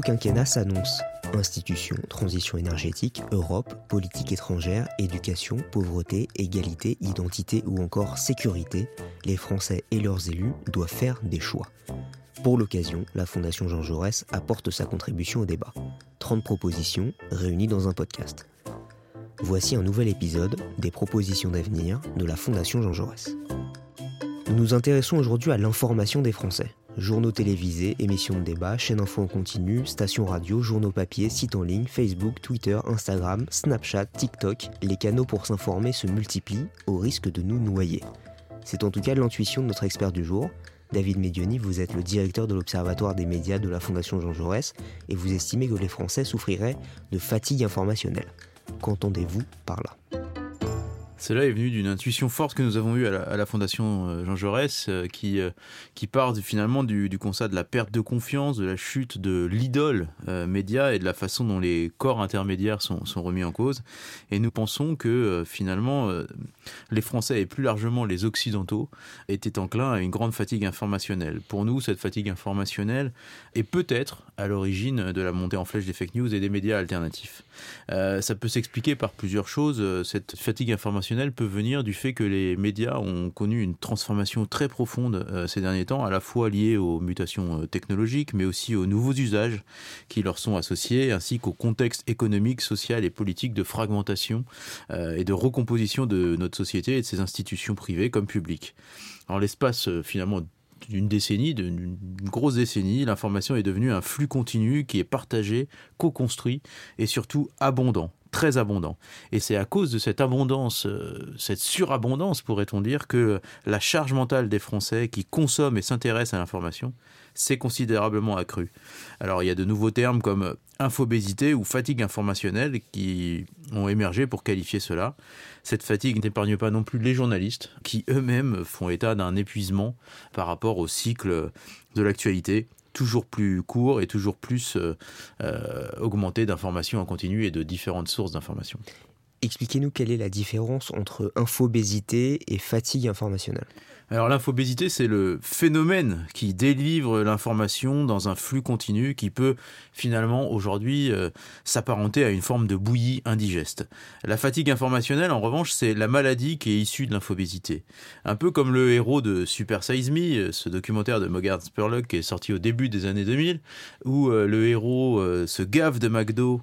quinquennat 0.00 0.44
s'annonce. 0.44 1.02
Institutions, 1.34 1.96
transition 2.08 2.58
énergétique, 2.58 3.22
Europe, 3.32 3.74
politique 3.88 4.32
étrangère, 4.32 4.88
éducation, 4.98 5.56
pauvreté, 5.70 6.28
égalité, 6.36 6.98
identité 7.00 7.62
ou 7.66 7.82
encore 7.82 8.18
sécurité, 8.18 8.88
les 9.24 9.36
Français 9.36 9.84
et 9.90 10.00
leurs 10.00 10.28
élus 10.28 10.52
doivent 10.72 10.88
faire 10.88 11.20
des 11.22 11.40
choix. 11.40 11.68
Pour 12.42 12.58
l'occasion, 12.58 13.04
la 13.14 13.26
Fondation 13.26 13.68
Jean 13.68 13.82
Jaurès 13.82 14.24
apporte 14.32 14.70
sa 14.70 14.84
contribution 14.84 15.40
au 15.40 15.46
débat. 15.46 15.72
30 16.18 16.42
propositions 16.42 17.12
réunies 17.30 17.68
dans 17.68 17.88
un 17.88 17.92
podcast. 17.92 18.48
Voici 19.40 19.76
un 19.76 19.82
nouvel 19.82 20.08
épisode 20.08 20.56
des 20.78 20.90
propositions 20.90 21.50
d'avenir 21.50 22.00
de 22.16 22.24
la 22.24 22.36
Fondation 22.36 22.82
Jean 22.82 22.92
Jaurès. 22.92 23.36
Nous 24.48 24.54
nous 24.54 24.74
intéressons 24.74 25.16
aujourd'hui 25.16 25.52
à 25.52 25.58
l'information 25.58 26.20
des 26.20 26.32
Français. 26.32 26.74
Journaux 26.98 27.32
télévisés, 27.32 27.96
émissions 27.98 28.34
de 28.34 28.44
débat, 28.44 28.76
chaînes 28.76 29.00
info 29.00 29.22
en 29.22 29.26
continu, 29.26 29.86
stations 29.86 30.26
radio, 30.26 30.60
journaux 30.60 30.92
papier, 30.92 31.30
sites 31.30 31.56
en 31.56 31.62
ligne, 31.62 31.86
Facebook, 31.86 32.40
Twitter, 32.42 32.78
Instagram, 32.86 33.46
Snapchat, 33.50 34.06
TikTok, 34.06 34.68
les 34.82 34.96
canaux 34.96 35.24
pour 35.24 35.46
s'informer 35.46 35.92
se 35.92 36.06
multiplient 36.06 36.66
au 36.86 36.98
risque 36.98 37.32
de 37.32 37.40
nous 37.40 37.58
noyer. 37.58 38.02
C'est 38.64 38.84
en 38.84 38.90
tout 38.90 39.00
cas 39.00 39.14
l'intuition 39.14 39.62
de 39.62 39.68
notre 39.68 39.84
expert 39.84 40.12
du 40.12 40.22
jour. 40.22 40.50
David 40.92 41.18
Medioni, 41.18 41.56
vous 41.56 41.80
êtes 41.80 41.94
le 41.94 42.02
directeur 42.02 42.46
de 42.46 42.54
l'Observatoire 42.54 43.14
des 43.14 43.24
médias 43.24 43.58
de 43.58 43.70
la 43.70 43.80
Fondation 43.80 44.20
Jean 44.20 44.34
Jaurès 44.34 44.74
et 45.08 45.14
vous 45.14 45.32
estimez 45.32 45.68
que 45.68 45.74
les 45.74 45.88
Français 45.88 46.24
souffriraient 46.24 46.76
de 47.10 47.18
fatigue 47.18 47.64
informationnelle. 47.64 48.28
Qu'entendez-vous 48.82 49.42
par 49.64 49.82
là? 49.82 50.21
Cela 51.22 51.44
est 51.44 51.52
venu 51.52 51.70
d'une 51.70 51.86
intuition 51.86 52.28
forte 52.28 52.54
que 52.54 52.62
nous 52.62 52.76
avons 52.76 52.96
eue 52.96 53.06
à 53.06 53.36
la, 53.36 53.46
Fondation 53.46 54.08
euh, 54.08 54.24
Jean 54.24 54.34
Jaurès, 54.34 54.86
euh, 54.88 55.06
qui, 55.06 55.38
euh, 55.38 55.50
part 56.10 56.36
finalement 56.36 56.82
du, 56.82 57.16
constat 57.16 57.46
de 57.46 57.54
la 57.54 57.62
perte 57.62 57.92
de 57.92 58.00
confiance, 58.00 58.56
de 58.56 58.64
la 58.64 58.74
chute 58.74 59.18
de 59.18 59.44
l'idole 59.46 60.08
média 60.26 60.92
et 60.92 60.98
de 60.98 61.04
la 61.04 61.14
façon 61.14 61.44
dont 61.44 61.60
les 61.60 61.92
corps 61.96 62.20
intermédiaires 62.20 62.82
sont, 62.82 63.04
sont 63.04 63.22
remis 63.22 63.44
en 63.44 63.52
cause. 63.52 63.82
Et 64.32 64.40
nous 64.40 64.50
pensons 64.50 64.96
que 64.96 65.44
finalement, 65.46 66.10
les 66.90 67.00
Français 67.00 67.40
et 67.40 67.46
plus 67.46 67.62
largement 67.62 68.04
les 68.04 68.24
Occidentaux 68.24 68.90
étaient 69.28 69.58
enclins 69.58 69.92
à 69.92 70.00
une 70.00 70.10
grande 70.10 70.34
fatigue 70.34 70.66
informationnelle. 70.66 71.40
Pour 71.48 71.64
nous, 71.64 71.80
cette 71.80 72.00
fatigue 72.00 72.28
informationnelle 72.28 73.12
est 73.54 73.62
peut-être 73.62 74.24
à 74.36 74.48
l'origine 74.48 75.12
de 75.12 75.22
la 75.22 75.32
montée 75.32 75.56
en 75.56 75.64
flèche 75.64 75.86
des 75.86 75.92
fake 75.92 76.16
news 76.16 76.34
et 76.34 76.40
des 76.40 76.50
médias 76.50 76.78
alternatifs. 76.78 77.42
ça 77.88 78.34
peut 78.34 78.48
s'expliquer 78.48 78.96
par 78.96 79.12
plusieurs 79.12 79.48
choses. 79.48 80.02
Cette 80.06 80.36
fatigue 80.36 80.72
informationnelle 80.72 81.11
peut 81.32 81.44
venir 81.44 81.84
du 81.84 81.92
fait 81.92 82.12
que 82.14 82.24
les 82.24 82.56
médias 82.56 82.98
ont 82.98 83.30
connu 83.30 83.62
une 83.62 83.76
transformation 83.76 84.46
très 84.46 84.68
profonde 84.68 85.26
euh, 85.30 85.46
ces 85.46 85.60
derniers 85.60 85.84
temps, 85.84 86.04
à 86.04 86.10
la 86.10 86.20
fois 86.20 86.50
liée 86.50 86.76
aux 86.76 87.00
mutations 87.00 87.62
euh, 87.62 87.66
technologiques, 87.66 88.34
mais 88.34 88.44
aussi 88.44 88.74
aux 88.74 88.86
nouveaux 88.86 89.12
usages 89.12 89.62
qui 90.08 90.22
leur 90.22 90.38
sont 90.38 90.56
associés, 90.56 91.12
ainsi 91.12 91.38
qu'au 91.38 91.52
contexte 91.52 92.08
économique, 92.08 92.60
social 92.60 93.04
et 93.04 93.10
politique 93.10 93.54
de 93.54 93.62
fragmentation 93.62 94.44
euh, 94.90 95.16
et 95.16 95.24
de 95.24 95.32
recomposition 95.32 96.06
de 96.06 96.36
notre 96.36 96.56
société 96.56 96.96
et 96.96 97.00
de 97.00 97.06
ses 97.06 97.20
institutions 97.20 97.74
privées 97.74 98.10
comme 98.10 98.26
publiques. 98.26 98.74
En 99.28 99.38
l'espace 99.38 99.88
finalement 100.02 100.40
d'une 100.88 101.08
décennie, 101.08 101.54
d'une 101.54 101.96
grosse 102.22 102.54
décennie, 102.54 103.04
l'information 103.04 103.56
est 103.56 103.62
devenue 103.62 103.92
un 103.92 104.00
flux 104.00 104.28
continu 104.28 104.84
qui 104.84 104.98
est 104.98 105.04
partagé, 105.04 105.68
co-construit 105.96 106.60
et 106.98 107.06
surtout 107.06 107.48
abondant 107.60 108.10
très 108.32 108.58
abondant. 108.58 108.98
Et 109.30 109.38
c'est 109.38 109.56
à 109.56 109.64
cause 109.64 109.92
de 109.92 109.98
cette 109.98 110.20
abondance, 110.20 110.86
euh, 110.86 111.32
cette 111.38 111.60
surabondance, 111.60 112.42
pourrait-on 112.42 112.80
dire, 112.80 113.06
que 113.06 113.40
la 113.66 113.78
charge 113.78 114.12
mentale 114.12 114.48
des 114.48 114.58
Français 114.58 115.08
qui 115.08 115.24
consomment 115.24 115.78
et 115.78 115.82
s'intéressent 115.82 116.34
à 116.34 116.38
l'information 116.38 116.92
s'est 117.34 117.58
considérablement 117.58 118.36
accrue. 118.36 118.72
Alors 119.20 119.42
il 119.42 119.46
y 119.46 119.50
a 119.50 119.54
de 119.54 119.64
nouveaux 119.64 119.90
termes 119.90 120.20
comme 120.20 120.56
infobésité 120.78 121.54
ou 121.54 121.62
fatigue 121.62 122.02
informationnelle 122.02 122.80
qui 122.90 123.46
ont 123.72 123.88
émergé 123.88 124.26
pour 124.26 124.42
qualifier 124.42 124.80
cela. 124.80 125.14
Cette 125.62 125.82
fatigue 125.82 126.22
n'épargne 126.22 126.56
pas 126.56 126.70
non 126.70 126.82
plus 126.82 126.98
les 126.98 127.14
journalistes 127.14 127.70
qui 127.84 128.04
eux-mêmes 128.10 128.64
font 128.64 128.88
état 128.88 129.14
d'un 129.14 129.36
épuisement 129.36 129.94
par 130.32 130.46
rapport 130.46 130.78
au 130.78 130.88
cycle 130.88 131.50
de 131.94 132.02
l'actualité 132.02 132.68
toujours 132.92 133.26
plus 133.26 133.62
court 133.62 134.00
et 134.00 134.06
toujours 134.06 134.36
plus 134.36 134.76
euh, 134.76 134.96
euh, 135.42 135.88
augmenté 135.98 136.46
d'informations 136.46 137.00
en 137.00 137.04
continu 137.04 137.44
et 137.44 137.50
de 137.50 137.62
différentes 137.62 138.08
sources 138.08 138.32
d'informations. 138.32 138.78
Expliquez-nous 139.42 139.90
quelle 139.90 140.12
est 140.12 140.16
la 140.16 140.28
différence 140.28 140.92
entre 140.92 141.32
infobésité 141.34 142.40
et 142.46 142.58
fatigue 142.58 143.08
informationnelle. 143.08 143.66
Alors 144.12 144.28
l'infobésité, 144.28 144.90
c'est 144.90 145.06
le 145.06 145.38
phénomène 145.40 146.26
qui 146.34 146.52
délivre 146.52 147.22
l'information 147.22 148.04
dans 148.04 148.28
un 148.28 148.34
flux 148.34 148.60
continu 148.60 149.14
qui 149.14 149.30
peut 149.30 149.56
finalement 149.94 150.52
aujourd'hui 150.52 151.10
euh, 151.10 151.30
s'apparenter 151.64 152.22
à 152.22 152.28
une 152.28 152.42
forme 152.42 152.66
de 152.66 152.76
bouillie 152.76 153.22
indigeste. 153.24 153.88
La 154.22 154.36
fatigue 154.36 154.70
informationnelle, 154.70 155.30
en 155.30 155.40
revanche, 155.40 155.72
c'est 155.72 155.94
la 155.94 156.08
maladie 156.08 156.58
qui 156.58 156.72
est 156.72 156.78
issue 156.78 157.06
de 157.06 157.14
l'infobésité. 157.14 157.84
Un 158.26 158.36
peu 158.36 158.50
comme 158.50 158.74
le 158.74 158.92
héros 158.92 159.22
de 159.22 159.46
Super 159.46 159.82
Size 159.82 160.10
Me, 160.10 160.48
euh, 160.48 160.52
ce 160.52 160.68
documentaire 160.68 161.18
de 161.18 161.26
Mogard 161.26 161.62
Spurlock 161.62 162.06
qui 162.06 162.16
est 162.16 162.22
sorti 162.22 162.52
au 162.52 162.58
début 162.58 162.90
des 162.90 163.06
années 163.06 163.24
2000, 163.24 163.60
où 164.04 164.28
euh, 164.28 164.46
le 164.46 164.68
héros 164.68 165.22
se 165.46 165.62
gave 165.62 165.98
de 165.98 166.08
McDo 166.08 166.60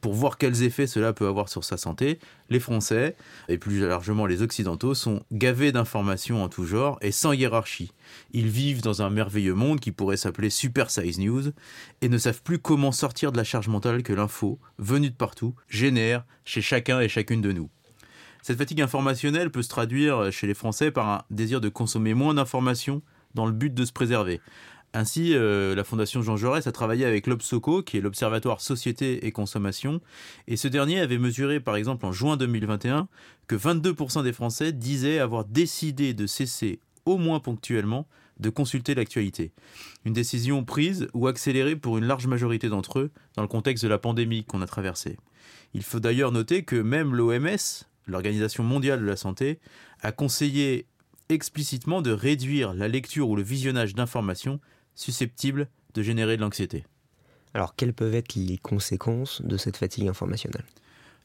pour 0.00 0.14
voir 0.14 0.38
quels 0.38 0.64
effets 0.64 0.88
cela 0.88 1.12
peut 1.12 1.28
avoir 1.28 1.48
sur 1.48 1.62
sa 1.62 1.76
santé. 1.76 1.93
Les 2.50 2.60
Français, 2.60 3.16
et 3.48 3.58
plus 3.58 3.80
largement 3.80 4.26
les 4.26 4.42
Occidentaux, 4.42 4.94
sont 4.94 5.22
gavés 5.32 5.72
d'informations 5.72 6.42
en 6.42 6.48
tout 6.48 6.66
genre 6.66 6.98
et 7.00 7.12
sans 7.12 7.32
hiérarchie. 7.32 7.92
Ils 8.32 8.48
vivent 8.48 8.82
dans 8.82 9.02
un 9.02 9.10
merveilleux 9.10 9.54
monde 9.54 9.80
qui 9.80 9.92
pourrait 9.92 10.16
s'appeler 10.16 10.50
Super 10.50 10.90
Size 10.90 11.18
News 11.18 11.52
et 12.00 12.08
ne 12.08 12.18
savent 12.18 12.42
plus 12.42 12.58
comment 12.58 12.92
sortir 12.92 13.32
de 13.32 13.36
la 13.36 13.44
charge 13.44 13.68
mentale 13.68 14.02
que 14.02 14.12
l'info, 14.12 14.58
venue 14.78 15.10
de 15.10 15.16
partout, 15.16 15.54
génère 15.68 16.24
chez 16.44 16.62
chacun 16.62 17.00
et 17.00 17.08
chacune 17.08 17.40
de 17.40 17.52
nous. 17.52 17.70
Cette 18.42 18.58
fatigue 18.58 18.82
informationnelle 18.82 19.50
peut 19.50 19.62
se 19.62 19.70
traduire 19.70 20.30
chez 20.30 20.46
les 20.46 20.54
Français 20.54 20.90
par 20.90 21.08
un 21.08 21.22
désir 21.30 21.60
de 21.60 21.70
consommer 21.70 22.12
moins 22.12 22.34
d'informations 22.34 23.02
dans 23.34 23.46
le 23.46 23.52
but 23.52 23.72
de 23.72 23.84
se 23.84 23.92
préserver. 23.92 24.40
Ainsi, 24.96 25.34
euh, 25.34 25.74
la 25.74 25.82
Fondation 25.82 26.22
Jean 26.22 26.36
Jaurès 26.36 26.64
a 26.68 26.72
travaillé 26.72 27.04
avec 27.04 27.26
l'Obsoco, 27.26 27.82
qui 27.82 27.98
est 27.98 28.00
l'Observatoire 28.00 28.60
Société 28.60 29.26
et 29.26 29.32
Consommation, 29.32 30.00
et 30.46 30.56
ce 30.56 30.68
dernier 30.68 31.00
avait 31.00 31.18
mesuré, 31.18 31.58
par 31.58 31.74
exemple, 31.74 32.06
en 32.06 32.12
juin 32.12 32.36
2021, 32.36 33.08
que 33.48 33.56
22% 33.56 34.22
des 34.22 34.32
Français 34.32 34.70
disaient 34.72 35.18
avoir 35.18 35.46
décidé 35.46 36.14
de 36.14 36.28
cesser, 36.28 36.78
au 37.06 37.18
moins 37.18 37.40
ponctuellement, 37.40 38.06
de 38.38 38.50
consulter 38.50 38.94
l'actualité. 38.94 39.50
Une 40.04 40.12
décision 40.12 40.64
prise 40.64 41.08
ou 41.12 41.26
accélérée 41.26 41.74
pour 41.74 41.98
une 41.98 42.04
large 42.04 42.28
majorité 42.28 42.68
d'entre 42.68 43.00
eux 43.00 43.10
dans 43.34 43.42
le 43.42 43.48
contexte 43.48 43.82
de 43.82 43.88
la 43.88 43.98
pandémie 43.98 44.44
qu'on 44.44 44.62
a 44.62 44.66
traversée. 44.66 45.16
Il 45.74 45.82
faut 45.82 45.98
d'ailleurs 46.00 46.30
noter 46.30 46.62
que 46.62 46.76
même 46.76 47.16
l'OMS, 47.16 47.84
l'Organisation 48.06 48.62
mondiale 48.62 49.00
de 49.00 49.06
la 49.06 49.16
santé, 49.16 49.58
a 50.02 50.12
conseillé 50.12 50.86
explicitement 51.28 52.00
de 52.00 52.12
réduire 52.12 52.74
la 52.74 52.86
lecture 52.86 53.28
ou 53.28 53.34
le 53.34 53.42
visionnage 53.42 53.94
d'informations 53.94 54.60
susceptibles 54.94 55.68
de 55.94 56.02
générer 56.02 56.36
de 56.36 56.42
l'anxiété. 56.42 56.84
Alors, 57.54 57.76
quelles 57.76 57.94
peuvent 57.94 58.14
être 58.14 58.34
les 58.34 58.58
conséquences 58.58 59.42
de 59.42 59.56
cette 59.56 59.76
fatigue 59.76 60.08
informationnelle? 60.08 60.64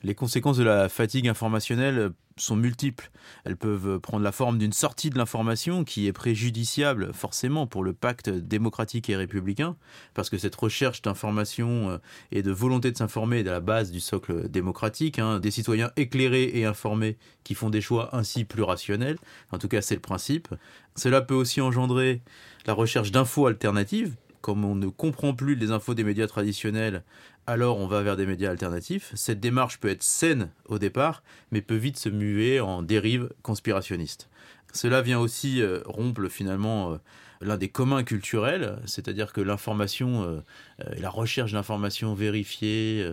Les 0.03 0.15
conséquences 0.15 0.57
de 0.57 0.63
la 0.63 0.87
fatigue 0.87 1.27
informationnelle 1.27 2.11
sont 2.37 2.55
multiples. 2.55 3.11
Elles 3.43 3.57
peuvent 3.57 3.99
prendre 3.99 4.23
la 4.23 4.31
forme 4.31 4.57
d'une 4.57 4.71
sortie 4.71 5.09
de 5.09 5.17
l'information 5.17 5.83
qui 5.83 6.07
est 6.07 6.13
préjudiciable 6.13 7.13
forcément 7.13 7.67
pour 7.67 7.83
le 7.83 7.93
pacte 7.93 8.29
démocratique 8.29 9.09
et 9.09 9.15
républicain, 9.15 9.75
parce 10.13 10.29
que 10.29 10.37
cette 10.37 10.55
recherche 10.55 11.01
d'information 11.01 11.89
euh, 11.89 11.97
et 12.31 12.41
de 12.41 12.51
volonté 12.51 12.91
de 12.91 12.97
s'informer 12.97 13.39
est 13.39 13.47
à 13.47 13.51
la 13.51 13.59
base 13.59 13.91
du 13.91 13.99
socle 13.99 14.49
démocratique, 14.49 15.19
hein. 15.19 15.39
des 15.39 15.51
citoyens 15.51 15.91
éclairés 15.97 16.51
et 16.53 16.65
informés 16.65 17.17
qui 17.43 17.53
font 17.53 17.69
des 17.69 17.81
choix 17.81 18.15
ainsi 18.15 18.45
plus 18.45 18.63
rationnels. 18.63 19.17
En 19.51 19.57
tout 19.57 19.67
cas, 19.67 19.81
c'est 19.81 19.95
le 19.95 20.01
principe. 20.01 20.47
Cela 20.95 21.21
peut 21.21 21.35
aussi 21.35 21.59
engendrer 21.59 22.21
la 22.65 22.73
recherche 22.73 23.11
d'infos 23.11 23.47
alternatives, 23.47 24.15
comme 24.41 24.65
on 24.65 24.75
ne 24.75 24.87
comprend 24.87 25.33
plus 25.33 25.55
les 25.55 25.71
infos 25.71 25.93
des 25.93 26.03
médias 26.03 26.27
traditionnels, 26.27 27.03
alors 27.47 27.77
on 27.77 27.87
va 27.87 28.01
vers 28.01 28.15
des 28.15 28.25
médias 28.25 28.51
alternatifs. 28.51 29.11
Cette 29.15 29.39
démarche 29.39 29.79
peut 29.79 29.89
être 29.89 30.03
saine 30.03 30.49
au 30.67 30.79
départ, 30.79 31.23
mais 31.51 31.61
peut 31.61 31.75
vite 31.75 31.97
se 31.97 32.09
muer 32.09 32.59
en 32.59 32.83
dérive 32.83 33.31
conspirationniste. 33.41 34.29
Cela 34.71 35.01
vient 35.01 35.19
aussi 35.19 35.61
euh, 35.61 35.81
rompre 35.85 36.27
finalement 36.27 36.93
euh, 36.93 36.97
l'un 37.41 37.57
des 37.57 37.69
communs 37.69 38.03
culturels, 38.03 38.79
c'est-à-dire 38.85 39.33
que 39.33 39.41
l'information 39.41 40.23
euh, 40.23 40.41
et 40.95 40.99
la 40.99 41.09
recherche 41.09 41.51
d'informations 41.53 42.13
vérifiées, 42.13 43.09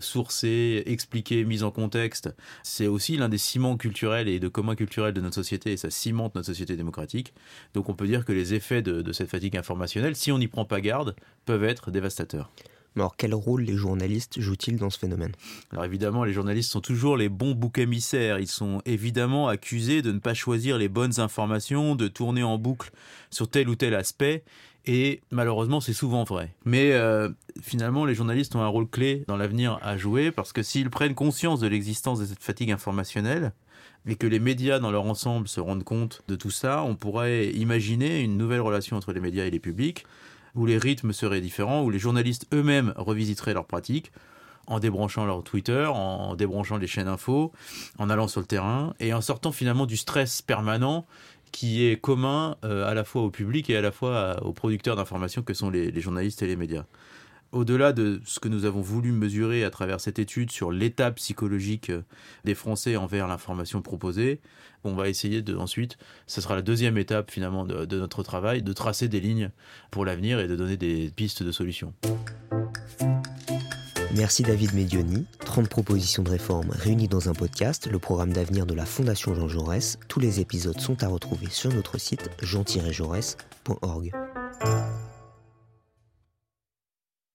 sourcées, 0.00 0.82
expliquées, 0.86 1.44
mises 1.44 1.62
en 1.62 1.70
contexte, 1.70 2.34
c'est 2.62 2.86
aussi 2.86 3.16
l'un 3.16 3.28
des 3.28 3.38
ciments 3.38 3.76
culturels 3.76 4.28
et 4.28 4.40
de 4.40 4.48
communs 4.48 4.76
culturels 4.76 5.14
de 5.14 5.20
notre 5.20 5.36
société 5.36 5.72
et 5.72 5.76
ça 5.76 5.90
cimente 5.90 6.34
notre 6.34 6.46
société 6.46 6.76
démocratique. 6.76 7.34
Donc 7.74 7.88
on 7.88 7.94
peut 7.94 8.06
dire 8.06 8.24
que 8.24 8.32
les 8.32 8.54
effets 8.54 8.82
de 8.82 9.12
cette 9.12 9.30
fatigue 9.30 9.56
informationnelle, 9.56 10.16
si 10.16 10.32
on 10.32 10.38
n'y 10.38 10.48
prend 10.48 10.64
pas 10.64 10.80
garde, 10.80 11.14
peuvent 11.44 11.64
être 11.64 11.90
dévastateurs. 11.90 12.50
Alors 12.98 13.16
quel 13.16 13.32
rôle 13.32 13.62
les 13.62 13.76
journalistes 13.76 14.40
jouent-ils 14.40 14.76
dans 14.76 14.90
ce 14.90 14.98
phénomène? 14.98 15.30
Alors 15.70 15.84
évidemment, 15.84 16.24
les 16.24 16.32
journalistes 16.32 16.72
sont 16.72 16.80
toujours 16.80 17.16
les 17.16 17.28
bons 17.28 17.52
boucs 17.52 17.78
émissaires. 17.78 18.40
Ils 18.40 18.48
sont 18.48 18.82
évidemment 18.86 19.46
accusés 19.46 20.02
de 20.02 20.10
ne 20.10 20.18
pas 20.18 20.34
choisir 20.34 20.78
les 20.78 20.88
bonnes 20.88 21.20
informations, 21.20 21.94
de 21.94 22.08
tourner 22.08 22.42
en 22.42 22.58
boucle 22.58 22.90
sur 23.30 23.48
tel 23.48 23.68
ou 23.68 23.76
tel 23.76 23.94
aspect 23.94 24.42
Et 24.84 25.20
malheureusement, 25.30 25.80
c'est 25.80 25.92
souvent 25.92 26.24
vrai. 26.24 26.52
Mais 26.64 26.90
euh, 26.90 27.28
finalement, 27.62 28.04
les 28.04 28.16
journalistes 28.16 28.56
ont 28.56 28.62
un 28.62 28.66
rôle 28.66 28.88
clé 28.88 29.22
dans 29.28 29.36
l'avenir 29.36 29.78
à 29.82 29.96
jouer 29.96 30.32
parce 30.32 30.52
que 30.52 30.64
s'ils 30.64 30.90
prennent 30.90 31.14
conscience 31.14 31.60
de 31.60 31.68
l'existence 31.68 32.18
de 32.18 32.26
cette 32.26 32.42
fatigue 32.42 32.72
informationnelle, 32.72 33.52
et 34.06 34.16
que 34.16 34.26
les 34.26 34.40
médias 34.40 34.78
dans 34.78 34.90
leur 34.90 35.04
ensemble 35.04 35.48
se 35.48 35.60
rendent 35.60 35.84
compte 35.84 36.22
de 36.28 36.34
tout 36.34 36.50
ça, 36.50 36.82
on 36.82 36.96
pourrait 36.96 37.50
imaginer 37.50 38.22
une 38.22 38.38
nouvelle 38.38 38.60
relation 38.60 38.96
entre 38.96 39.12
les 39.12 39.20
médias 39.20 39.44
et 39.44 39.50
les 39.50 39.60
publics, 39.60 40.04
où 40.54 40.66
les 40.66 40.78
rythmes 40.78 41.12
seraient 41.12 41.40
différents, 41.40 41.82
où 41.82 41.90
les 41.90 41.98
journalistes 41.98 42.46
eux-mêmes 42.52 42.92
revisiteraient 42.96 43.54
leurs 43.54 43.66
pratiques, 43.66 44.12
en 44.66 44.80
débranchant 44.80 45.24
leur 45.24 45.42
Twitter, 45.42 45.86
en 45.86 46.34
débranchant 46.36 46.76
les 46.76 46.86
chaînes 46.86 47.08
info, 47.08 47.52
en 47.98 48.10
allant 48.10 48.28
sur 48.28 48.40
le 48.40 48.46
terrain, 48.46 48.94
et 49.00 49.14
en 49.14 49.20
sortant 49.20 49.52
finalement 49.52 49.86
du 49.86 49.96
stress 49.96 50.42
permanent 50.42 51.06
qui 51.52 51.86
est 51.86 51.98
commun 51.98 52.56
euh, 52.64 52.86
à 52.86 52.92
la 52.92 53.04
fois 53.04 53.22
au 53.22 53.30
public 53.30 53.70
et 53.70 53.76
à 53.76 53.80
la 53.80 53.90
fois 53.90 54.42
aux 54.44 54.52
producteurs 54.52 54.96
d'informations 54.96 55.42
que 55.42 55.54
sont 55.54 55.70
les 55.70 55.98
journalistes 56.00 56.42
et 56.42 56.46
les 56.46 56.56
médias 56.56 56.84
au-delà 57.52 57.92
de 57.92 58.20
ce 58.24 58.40
que 58.40 58.48
nous 58.48 58.64
avons 58.64 58.80
voulu 58.80 59.12
mesurer 59.12 59.64
à 59.64 59.70
travers 59.70 60.00
cette 60.00 60.18
étude 60.18 60.50
sur 60.50 60.70
l'état 60.70 61.10
psychologique 61.12 61.90
euh, 61.90 62.02
des 62.44 62.54
Français 62.54 62.96
envers 62.96 63.26
l'information 63.26 63.82
proposée, 63.82 64.40
on 64.84 64.94
va 64.94 65.08
essayer 65.08 65.42
de 65.42 65.56
ensuite, 65.56 65.98
ce 66.26 66.40
sera 66.40 66.54
la 66.54 66.62
deuxième 66.62 66.98
étape 66.98 67.30
finalement 67.30 67.64
de, 67.64 67.98
notre 67.98 68.22
travail, 68.22 68.62
de 68.62 68.72
tracer 68.72 69.08
des 69.08 69.20
lignes 69.20 69.50
pour 69.90 70.04
l'avenir 70.04 70.40
et 70.40 70.48
de 70.48 70.56
donner 70.56 70.76
des 70.76 71.10
pistes 71.10 71.42
de 71.42 71.50
solutions. 71.52 71.92
Merci 74.16 74.42
David 74.42 74.74
Medioni. 74.74 75.26
30 75.40 75.68
propositions 75.68 76.22
de 76.22 76.30
réforme 76.30 76.70
réunies 76.70 77.08
dans 77.08 77.28
un 77.28 77.34
podcast, 77.34 77.88
le 77.90 77.98
programme 77.98 78.32
d'avenir 78.32 78.66
de 78.66 78.74
la 78.74 78.86
Fondation 78.86 79.34
Jean 79.34 79.48
Jaurès. 79.48 79.98
Tous 80.08 80.20
les 80.20 80.40
épisodes 80.40 80.80
sont 80.80 81.02
à 81.02 81.08
retrouver 81.08 81.48
sur 81.50 81.72
notre 81.72 81.98
site 81.98 82.30
jean-jaurès.org. 82.42 84.12